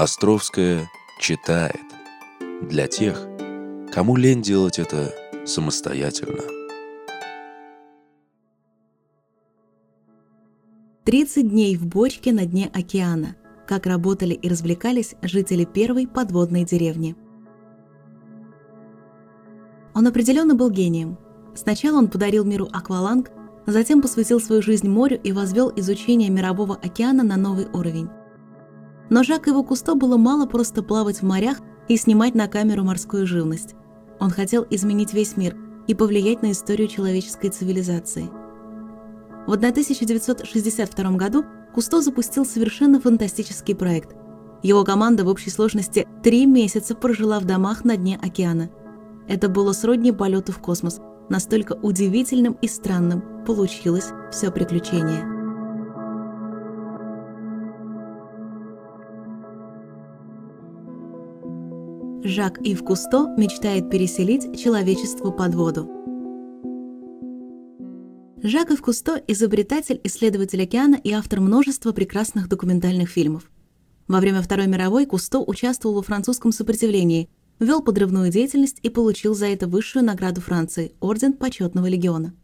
[0.00, 1.84] Островская читает
[2.62, 3.28] для тех,
[3.92, 6.40] кому лень делать это самостоятельно.
[11.04, 13.36] 30 дней в бочке на дне океана.
[13.68, 17.14] Как работали и развлекались жители первой подводной деревни.
[19.92, 21.18] Он определенно был гением.
[21.54, 23.30] Сначала он подарил миру акваланг,
[23.66, 28.08] затем посвятил свою жизнь морю и возвел изучение мирового океана на новый уровень.
[29.10, 33.26] Но Жак его Кусто было мало просто плавать в морях и снимать на камеру морскую
[33.26, 33.74] живность.
[34.20, 35.56] Он хотел изменить весь мир
[35.88, 38.30] и повлиять на историю человеческой цивилизации.
[39.46, 44.14] В 1962 году Кусто запустил совершенно фантастический проект.
[44.62, 48.70] Его команда в общей сложности три месяца прожила в домах на дне океана.
[49.28, 51.00] Это было сродни полету в космос.
[51.28, 55.39] Настолько удивительным и странным получилось все приключение.
[62.22, 65.90] Жак Ив Кусто мечтает переселить человечество под воду.
[68.42, 73.50] Жак Ив Кусто– изобретатель, исследователь океана и автор множества прекрасных документальных фильмов.
[74.06, 79.46] Во время Второй мировой Кусто участвовал во французском сопротивлении, вел подрывную деятельность и получил за
[79.46, 82.34] это высшую награду Франции– Орден Почетного легиона.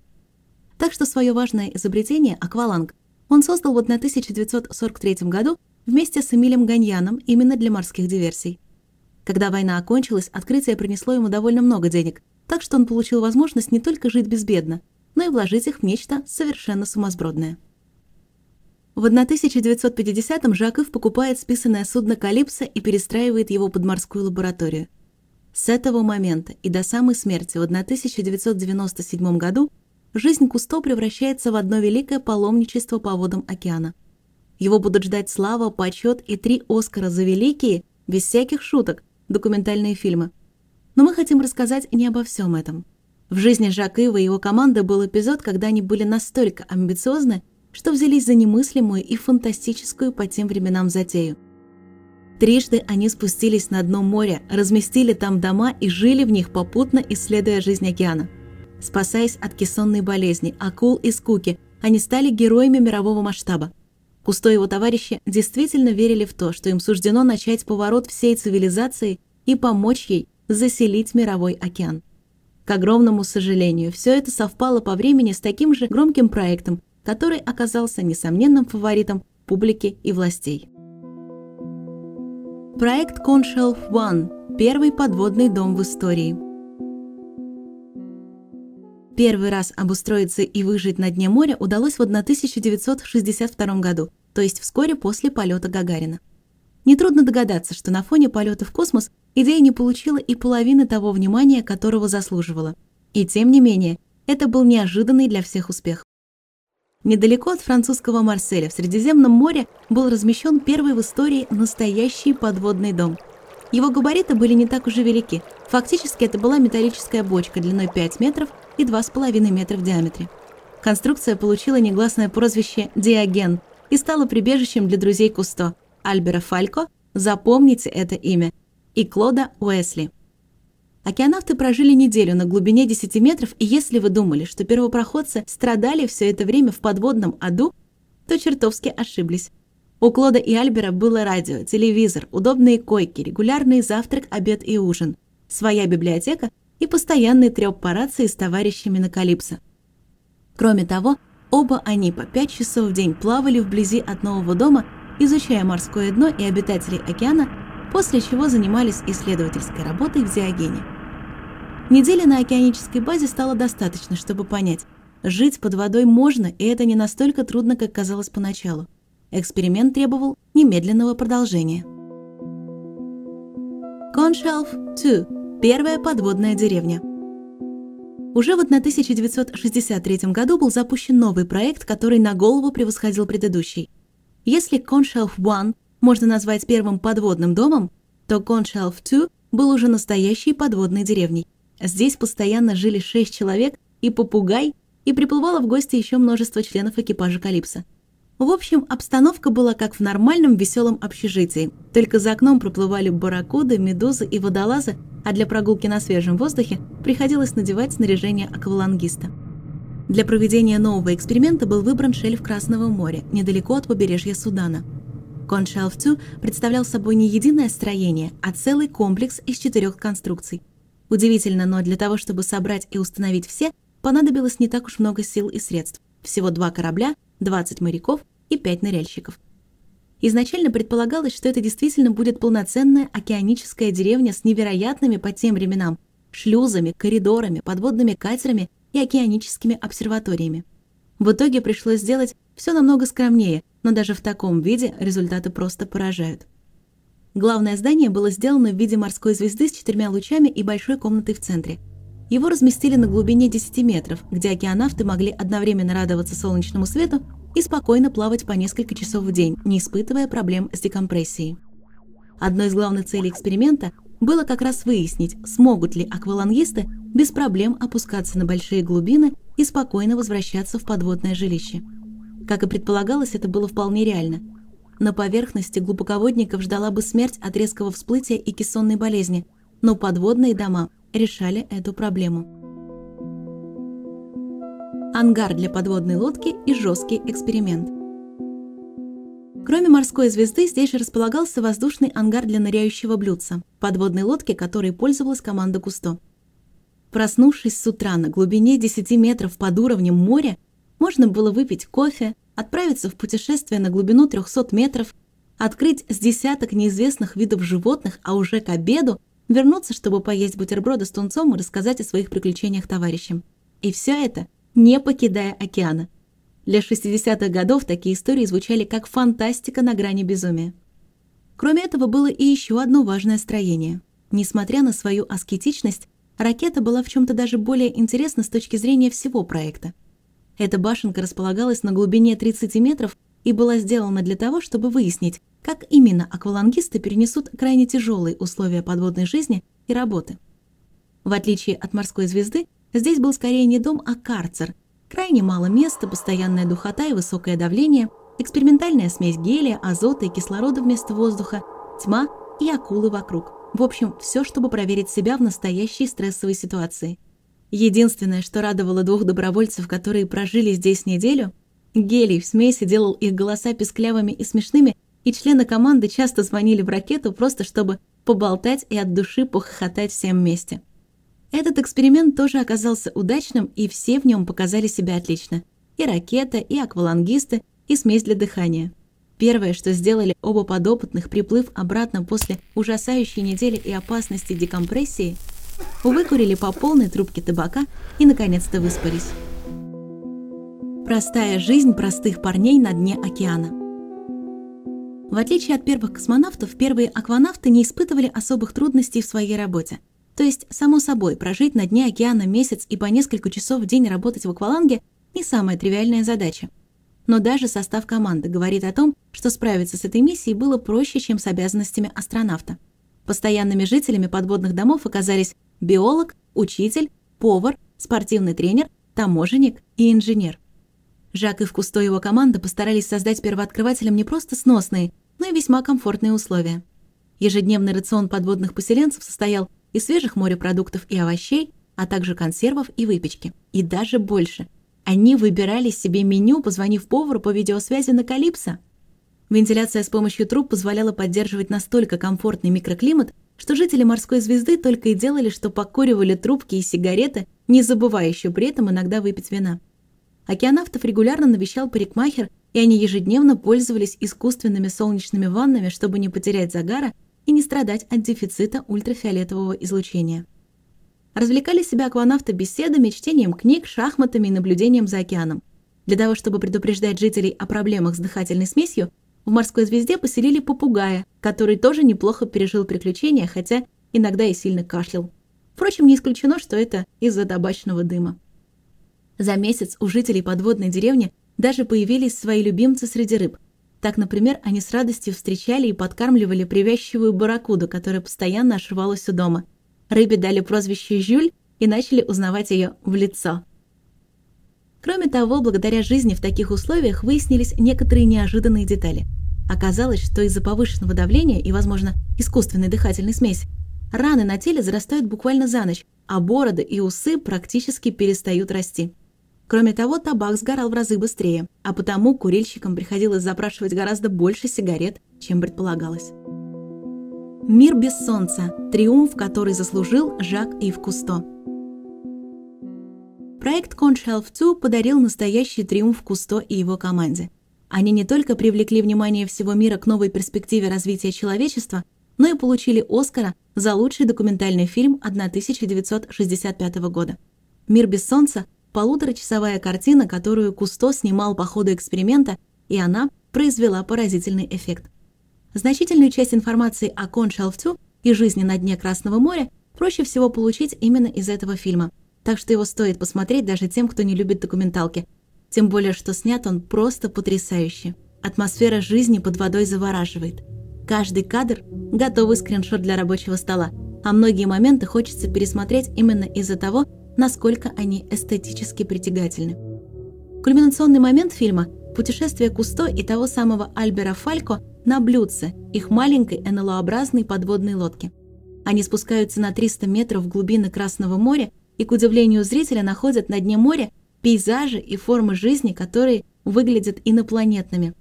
[0.78, 2.94] Так что свое важное изобретение– акваланг–
[3.28, 8.58] он создал в 1943 году вместе с Эмилем Ганьяном именно для морских диверсий.
[9.26, 13.80] Когда война окончилась, открытие принесло ему довольно много денег, так что он получил возможность не
[13.80, 14.82] только жить безбедно,
[15.16, 17.58] но и вложить их в нечто совершенно сумасбродное.
[18.94, 24.86] В 1950-м Жаков покупает списанное судно «Калипсо» и перестраивает его под морскую лабораторию.
[25.52, 29.72] С этого момента и до самой смерти в 1997 году
[30.14, 33.92] жизнь Кусто превращается в одно великое паломничество по водам океана.
[34.60, 40.30] Его будут ждать слава, почет и три «Оскара» за великие, без всяких шуток, документальные фильмы.
[40.94, 42.84] Но мы хотим рассказать не обо всем этом.
[43.28, 47.42] В жизни Жак Ива и его команды был эпизод, когда они были настолько амбициозны,
[47.72, 51.36] что взялись за немыслимую и фантастическую по тем временам затею.
[52.38, 57.60] Трижды они спустились на дно моря, разместили там дома и жили в них попутно, исследуя
[57.60, 58.28] жизнь океана.
[58.80, 63.72] Спасаясь от кессонной болезни, акул и скуки, они стали героями мирового масштаба.
[64.26, 69.20] Кусто и его товарищи действительно верили в то, что им суждено начать поворот всей цивилизации
[69.44, 72.02] и помочь ей заселить мировой океан.
[72.64, 78.02] К огромному сожалению, все это совпало по времени с таким же громким проектом, который оказался
[78.02, 80.68] несомненным фаворитом публики и властей.
[82.80, 86.45] Проект Conshelf One– первый подводный дом в истории.
[89.16, 94.94] Первый раз обустроиться и выжить на дне моря удалось в 1962 году, то есть вскоре
[94.94, 96.20] после полета Гагарина.
[96.84, 101.62] Нетрудно догадаться, что на фоне полета в космос идея не получила и половины того внимания,
[101.62, 102.74] которого заслуживала.
[103.14, 106.04] И тем не менее, это был неожиданный для всех успех.
[107.02, 113.16] Недалеко от французского Марселя в Средиземном море был размещен первый в истории настоящий подводный дом.
[113.72, 115.42] Его габариты были не так уж и велики.
[115.68, 120.28] Фактически это была металлическая бочка длиной 5 метров и 2,5 метра в диаметре.
[120.82, 123.60] Конструкция получила негласное прозвище «Диоген»
[123.90, 128.52] и стала прибежищем для друзей Кусто– Альбера Фалько, запомните это имя,
[128.94, 130.10] и Клода Уэсли.
[131.02, 136.30] Океанавты прожили неделю на глубине 10 метров, и если вы думали, что первопроходцы страдали все
[136.30, 137.72] это время в подводном аду,
[138.26, 139.50] то чертовски ошиблись.
[139.98, 145.16] У Клода и Альбера было радио, телевизор, удобные койки, регулярный завтрак, обед и ужин,
[145.48, 149.58] своя библиотека и постоянный трёп по рации с товарищами на Калипсо.
[150.54, 151.16] Кроме того,
[151.50, 154.84] оба они по 5 часов в день плавали вблизи от нового дома,
[155.18, 157.48] изучая морское дно и обитателей океана,
[157.90, 160.82] после чего занимались исследовательской работой в Диогене.
[161.88, 164.84] Недели на океанической базе стало достаточно, чтобы понять,
[165.22, 168.88] жить под водой можно, и это не настолько трудно, как казалось поначалу.
[169.32, 171.84] Эксперимент требовал немедленного продолжения.
[174.14, 177.00] Conshelf 2 Первая подводная деревня.
[178.36, 183.90] Уже в 1963 году был запущен новый проект, который на голову превосходил предыдущий.
[184.44, 187.90] Если Conshelf One можно назвать первым подводным домом,
[188.28, 191.48] то Conshelf 2 был уже настоящей подводной деревней.
[191.82, 194.72] Здесь постоянно жили шесть человек и попугай,
[195.04, 197.84] и приплывало в гости еще множество членов экипажа Калипса–
[198.38, 201.70] в общем, обстановка была как в нормальном веселом общежитии.
[201.94, 207.56] Только за окном проплывали барракуды, медузы и водолазы, а для прогулки на свежем воздухе приходилось
[207.56, 209.30] надевать снаряжение аквалангиста.
[210.08, 214.84] Для проведения нового эксперимента был выбран шельф Красного моря, недалеко от побережья Судана.
[215.48, 220.62] Коншелф 2 представлял собой не единое строение, а целый комплекс из четырех конструкций.
[221.08, 223.72] Удивительно, но для того, чтобы собрать и установить все,
[224.02, 226.00] понадобилось не так уж много сил и средств.
[226.22, 229.38] Всего два корабля, 20 моряков и 5 ныряльщиков.
[230.20, 235.98] Изначально предполагалось, что это действительно будет полноценная океаническая деревня с невероятными по тем временам
[236.30, 240.64] шлюзами, коридорами, подводными катерами и океаническими обсерваториями.
[241.18, 246.46] В итоге пришлось сделать все намного скромнее, но даже в таком виде результаты просто поражают.
[247.34, 251.40] Главное здание было сделано в виде морской звезды с четырьмя лучами и большой комнатой в
[251.40, 251.78] центре.
[252.28, 257.22] Его разместили на глубине 10 метров, где океанавты могли одновременно радоваться солнечному свету
[257.54, 261.56] и спокойно плавать по несколько часов в день, не испытывая проблем с декомпрессией.
[262.40, 268.38] Одной из главных целей эксперимента было как раз выяснить, смогут ли аквалангисты без проблем опускаться
[268.38, 271.82] на большие глубины и спокойно возвращаться в подводное жилище.
[272.46, 274.40] Как и предполагалось, это было вполне реально.
[274.98, 279.46] На поверхности глубоководников ждала бы смерть от резкого всплытия и кессонной болезни,
[279.80, 282.56] но подводные дома решали эту проблему
[285.16, 287.88] ангар для подводной лодки и жесткий эксперимент.
[289.64, 295.40] Кроме морской звезды, здесь же располагался воздушный ангар для ныряющего блюдца, подводной лодки, которой пользовалась
[295.40, 296.18] команда Кусто.
[297.10, 300.58] Проснувшись с утра на глубине 10 метров под уровнем моря,
[300.98, 305.14] можно было выпить кофе, отправиться в путешествие на глубину 300 метров,
[305.56, 309.18] открыть с десяток неизвестных видов животных, а уже к обеду
[309.48, 313.44] вернуться, чтобы поесть бутерброды с тунцом и рассказать о своих приключениях товарищам.
[313.82, 316.08] И все это не покидая океана.
[316.66, 320.74] Для 60-х годов такие истории звучали как фантастика на грани безумия.
[321.56, 324.00] Кроме этого, было и еще одно важное строение.
[324.30, 329.10] Несмотря на свою аскетичность, ракета была в чем то даже более интересна с точки зрения
[329.10, 329.94] всего проекта.
[330.58, 333.16] Эта башенка располагалась на глубине 30 метров
[333.46, 339.24] и была сделана для того, чтобы выяснить, как именно аквалангисты перенесут крайне тяжелые условия подводной
[339.24, 340.38] жизни и работы.
[341.24, 342.66] В отличие от морской звезды,
[342.96, 344.74] Здесь был скорее не дом, а карцер.
[345.10, 348.08] Крайне мало места, постоянная духота и высокое давление,
[348.38, 351.62] экспериментальная смесь гелия, азота и кислорода вместо воздуха,
[352.02, 352.26] тьма
[352.58, 353.52] и акулы вокруг.
[353.74, 357.18] В общем, все, чтобы проверить себя в настоящей стрессовой ситуации.
[357.70, 361.52] Единственное, что радовало двух добровольцев, которые прожили здесь неделю,
[362.02, 366.88] гелий в смеси делал их голоса песклявыми и смешными, и члены команды часто звонили в
[366.88, 370.82] ракету просто чтобы поболтать и от души похохотать всем вместе.
[371.52, 375.62] Этот эксперимент тоже оказался удачным, и все в нем показали себя отлично.
[375.96, 378.92] И ракета, и аквалангисты, и смесь для дыхания.
[379.38, 385.36] Первое, что сделали оба подопытных, приплыв обратно после ужасающей недели и опасности декомпрессии,
[386.02, 387.86] выкурили по полной трубке табака
[388.18, 389.26] и, наконец-то, выспались.
[391.06, 393.70] Простая жизнь простых парней на дне океана.
[395.30, 400.00] В отличие от первых космонавтов, первые акванавты не испытывали особых трудностей в своей работе–
[400.36, 404.06] то есть, само собой, прожить на дне океана месяц и по несколько часов в день
[404.06, 405.00] работать в акваланге–
[405.34, 406.68] не самая тривиальная задача.
[407.26, 411.38] Но даже состав команды говорит о том, что справиться с этой миссией было проще, чем
[411.38, 412.78] с обязанностями астронавта.
[413.24, 420.58] Постоянными жителями подводных домов оказались биолог, учитель, повар, спортивный тренер, таможенник и инженер.
[421.32, 425.82] Жак и в Кусто его команда постарались создать первооткрывателям не просто сносные, но и весьма
[425.82, 426.82] комфортные условия.
[427.38, 433.52] Ежедневный рацион подводных поселенцев состоял из свежих морепродуктов и овощей, а также консервов и выпечки.
[433.72, 434.68] И даже больше.
[435.04, 438.78] Они выбирали себе меню, позвонив повару по видеосвязи на Калипсо.
[439.48, 445.14] Вентиляция с помощью труб позволяла поддерживать настолько комфортный микроклимат, что жители морской звезды только и
[445.14, 449.80] делали, что покуривали трубки и сигареты, не забывая еще при этом иногда выпить вина.
[450.46, 457.12] Океанавтов регулярно навещал парикмахер, и они ежедневно пользовались искусственными солнечными ваннами, чтобы не потерять загара
[457.46, 460.46] и не страдать от дефицита ультрафиолетового излучения.
[461.34, 465.62] Развлекали себя акванавты беседами, чтением книг, шахматами и наблюдением за океаном.
[466.06, 469.10] Для того, чтобы предупреждать жителей о проблемах с дыхательной смесью,
[469.44, 475.30] в морской звезде поселили попугая, который тоже неплохо пережил приключения, хотя иногда и сильно кашлял.
[475.74, 478.38] Впрочем, не исключено, что это из-за табачного дыма.
[479.38, 483.58] За месяц у жителей подводной деревни даже появились свои любимцы среди рыб.
[484.00, 489.64] Так, например, они с радостью встречали и подкармливали привязчивую барракуду, которая постоянно ошивалась у дома.
[490.08, 493.64] Рыбе дали прозвище Жюль и начали узнавать ее в лицо.
[495.02, 499.26] Кроме того, благодаря жизни в таких условиях выяснились некоторые неожиданные детали.
[499.68, 503.66] Оказалось, что из-за повышенного давления и, возможно, искусственной дыхательной смеси,
[504.12, 509.12] раны на теле зарастают буквально за ночь, а бороды и усы практически перестают расти.
[509.68, 515.20] Кроме того, табак сгорал в разы быстрее, а потому курильщикам приходилось запрашивать гораздо больше сигарет,
[515.40, 516.30] чем предполагалось.
[517.68, 518.74] «Мир без солнца.
[518.92, 521.44] Триумф, который заслужил Жак Ив Кусто».
[523.60, 527.50] Проект Conshelf 2 подарил настоящий триумф Кусто и его команде.
[527.88, 532.04] Они не только привлекли внимание всего мира к новой перспективе развития человечества,
[532.38, 537.38] но и получили Оскара за лучший документальный фильм 1965 года.
[537.88, 538.66] «Мир без солнца»–
[538.96, 542.56] полуторачасовая картина, которую Кусто снимал по ходу эксперимента,
[542.88, 545.10] и она произвела поразительный эффект.
[545.74, 551.26] Значительную часть информации о Коншелфтю и жизни на дне Красного моря проще всего получить именно
[551.26, 552.10] из этого фильма,
[552.42, 555.28] так что его стоит посмотреть даже тем, кто не любит документалки.
[555.68, 558.14] Тем более, что снят он просто потрясающе.
[558.42, 560.62] Атмосфера жизни под водой завораживает–
[561.06, 563.90] Каждый кадр– готовый скриншот для рабочего стола,
[564.24, 567.04] а многие моменты хочется пересмотреть именно из-за того,
[567.36, 569.76] насколько они эстетически притягательны.
[570.62, 577.44] Кульминационный момент фильма– путешествие Кусто и того самого Альбера Фалько на блюдце, их маленькой НЛО-образной
[577.44, 578.32] подводной лодки.
[578.84, 583.60] Они спускаются на 300 метров в глубины Красного моря и, к удивлению зрителя, находят на
[583.60, 584.10] дне моря
[584.42, 588.14] пейзажи и формы жизни, которые выглядят инопланетными.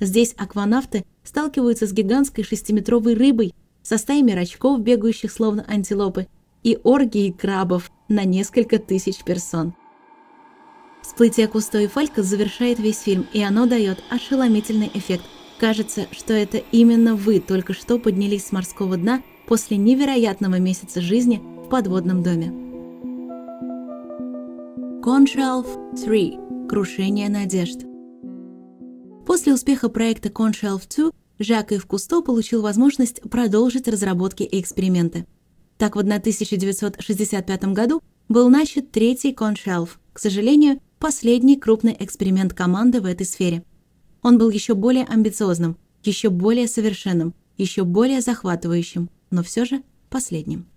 [0.00, 6.26] Здесь акванавты сталкиваются с гигантской шестиметровой рыбой, со стаями рачков, бегающих словно антилопы,
[6.62, 9.74] и оргией крабов на несколько тысяч персон.
[11.02, 15.24] Всплытие Кусто и Фалька завершает весь фильм, и оно дает ошеломительный эффект.
[15.58, 21.42] Кажется, что это именно вы только что поднялись с морского дна после невероятного месяца жизни
[21.64, 22.52] в подводном доме.
[25.02, 25.66] Коншалф
[26.04, 26.38] 3.
[26.68, 27.80] Крушение надежд.
[29.26, 35.26] После успеха проекта Conshelf 2 Жак Ив Кусто получил возможность продолжить разработки и эксперименты.
[35.82, 43.04] Так, в 1965 году был начат третий Conshelf, к сожалению, последний крупный эксперимент команды в
[43.04, 43.64] этой сфере.
[44.22, 50.68] Он был еще более амбициозным, еще более совершенным, еще более захватывающим, но все же последним.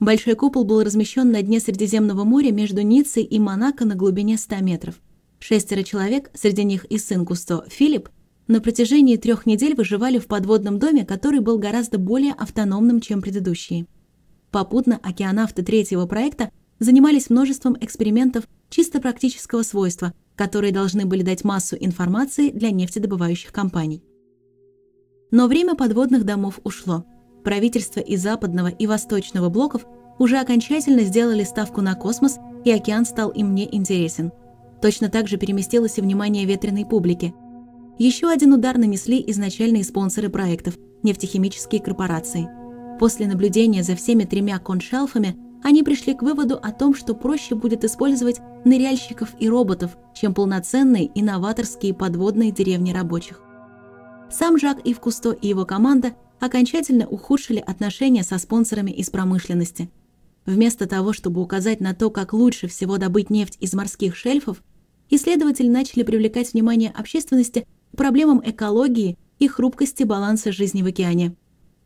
[0.00, 4.56] Большой купол был размещен на дне Средиземного моря между Ниццей и Монако на глубине 100
[4.56, 5.00] метров.
[5.38, 8.08] Шестеро человек, среди них и сын Кусто, Филипп,
[8.46, 13.86] на протяжении трех недель выживали в подводном доме, который был гораздо более автономным, чем предыдущие.
[14.50, 21.76] Попутно океанавты третьего проекта занимались множеством экспериментов чисто практического свойства, которые должны были дать массу
[21.78, 24.02] информации для нефтедобывающих компаний.
[25.30, 27.04] Но время подводных домов ушло.
[27.44, 29.86] Правительства и западного, и восточного блоков
[30.18, 34.32] уже окончательно сделали ставку на космос, и океан стал им неинтересен–
[34.84, 37.32] Точно так же переместилось и внимание ветреной публики.
[37.98, 42.48] Еще один удар нанесли изначальные спонсоры проектов– нефтехимические корпорации.
[42.98, 47.84] После наблюдения за всеми тремя коншалфами они пришли к выводу о том, что проще будет
[47.84, 53.40] использовать ныряльщиков и роботов, чем полноценные инноваторские подводные деревни рабочих.
[54.28, 59.88] Сам Жак Ив Кусто и его команда окончательно ухудшили отношения со спонсорами из промышленности.
[60.46, 64.62] Вместо того, чтобы указать на то, как лучше всего добыть нефть из морских шельфов,
[65.10, 71.34] исследователи начали привлекать внимание общественности проблемам экологии и хрупкости баланса жизни в океане.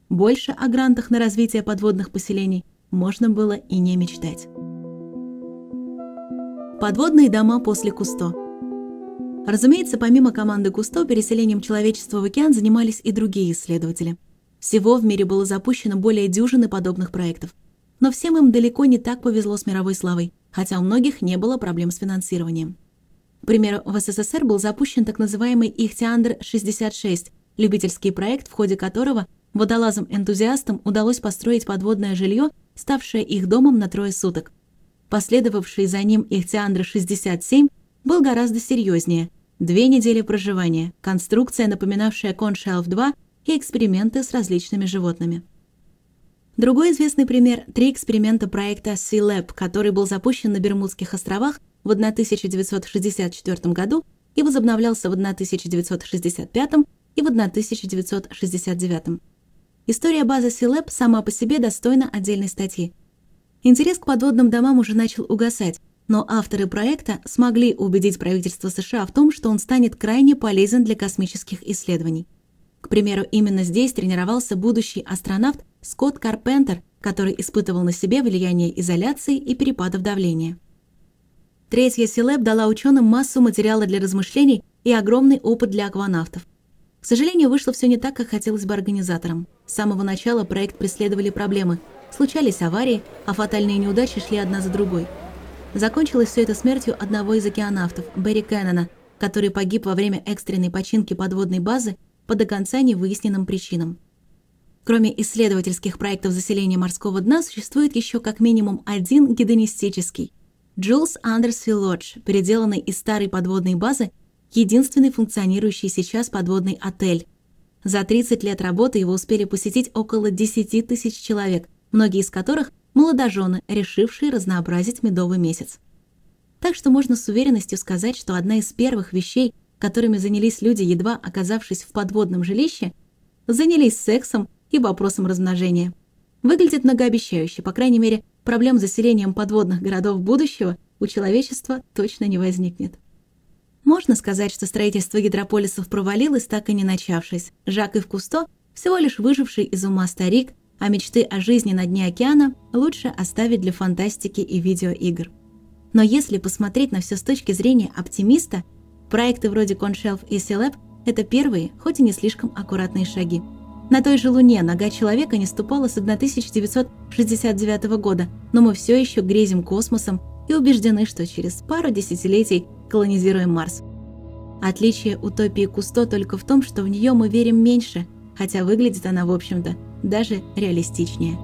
[0.08, 4.48] Больше о грантах на развитие подводных поселений можно было и не мечтать.
[6.80, 8.32] Подводные дома после Кусто.
[9.46, 14.16] Разумеется, помимо команды Кусто, переселением человечества в океан занимались и другие исследователи.
[14.60, 17.54] Всего в мире было запущено более дюжины подобных проектов.
[18.00, 21.56] Но всем им далеко не так повезло с мировой славой, хотя у многих не было
[21.56, 22.76] проблем с финансированием.
[23.46, 31.20] К в СССР был запущен так называемый «Ихтиандр-66», любительский проект, в ходе которого водолазам-энтузиастам удалось
[31.20, 34.52] построить подводное жилье, ставшее их домом на трое суток.
[35.08, 37.68] Последовавший за ним Ихтиандр-67
[38.04, 39.30] был гораздо серьезнее.
[39.58, 43.14] Две недели проживания, конструкция, напоминавшая Коншелф-2
[43.46, 45.42] и эксперименты с различными животными.
[46.56, 51.90] Другой известный пример– три эксперимента проекта Sea Lab, который был запущен на Бермудских островах в
[51.90, 54.04] 1964 году
[54.34, 56.70] и возобновлялся в 1965
[57.16, 59.20] и в 1969.
[59.86, 62.92] История базы Силэп сама по себе достойна отдельной статьи.
[63.62, 69.12] Интерес к подводным домам уже начал угасать, но авторы проекта смогли убедить правительство США в
[69.12, 72.26] том, что он станет крайне полезен для космических исследований.
[72.80, 79.36] К примеру, именно здесь тренировался будущий астронавт Скотт Карпентер, который испытывал на себе влияние изоляции
[79.36, 80.58] и перепадов давления.
[81.70, 86.46] Третья Силэб дала ученым массу материала для размышлений и огромный опыт для акванавтов.
[87.02, 89.46] К сожалению, вышло все не так, как хотелось бы организаторам.
[89.66, 91.78] С самого начала проект преследовали проблемы.
[92.10, 95.06] Случались аварии, а фатальные неудачи шли одна за другой.
[95.74, 101.12] Закончилось все это смертью одного из океанавтов, Берри Кеннона, который погиб во время экстренной починки
[101.12, 103.98] подводной базы по до конца невыясненным причинам.
[104.84, 110.32] Кроме исследовательских проектов заселения морского дна, существует еще как минимум один гедонистический.
[110.78, 114.12] Джулс Андерсвилл Лодж, переделанный из старой подводной базы,
[114.52, 117.26] единственный функционирующий сейчас подводный отель.
[117.82, 123.62] За 30 лет работы его успели посетить около 10 тысяч человек, многие из которых– молодожены,
[123.66, 125.80] решившие разнообразить медовый месяц.
[126.60, 131.14] Так что можно с уверенностью сказать, что одна из первых вещей, которыми занялись люди, едва
[131.14, 132.92] оказавшись в подводном жилище,
[133.48, 135.92] занялись сексом и вопросом размножения.
[136.42, 142.38] Выглядит многообещающе, по крайней мере, проблем с заселением подводных городов будущего у человечества точно не
[142.38, 142.94] возникнет.
[143.84, 147.52] Можно сказать, что строительство гидрополисов провалилось, так и не начавшись.
[147.66, 152.06] Жак и Кусто– всего лишь выживший из ума старик, а мечты о жизни на дне
[152.06, 155.32] океана лучше оставить для фантастики и видеоигр.
[155.92, 158.62] Но если посмотреть на все с точки зрения оптимиста,
[159.10, 160.76] проекты вроде Conshelf и Celeb–
[161.06, 163.42] это первые, хоть и не слишком аккуратные шаги.
[163.90, 169.22] На той же Луне нога человека не ступала с 1969 года, но мы все еще
[169.22, 173.82] грезим космосом и убеждены, что через пару десятилетий колонизируем Марс.
[174.60, 179.24] Отличие утопии Кусто только в том, что в нее мы верим меньше, хотя выглядит она,
[179.24, 181.38] в общем-то, даже реалистичнее.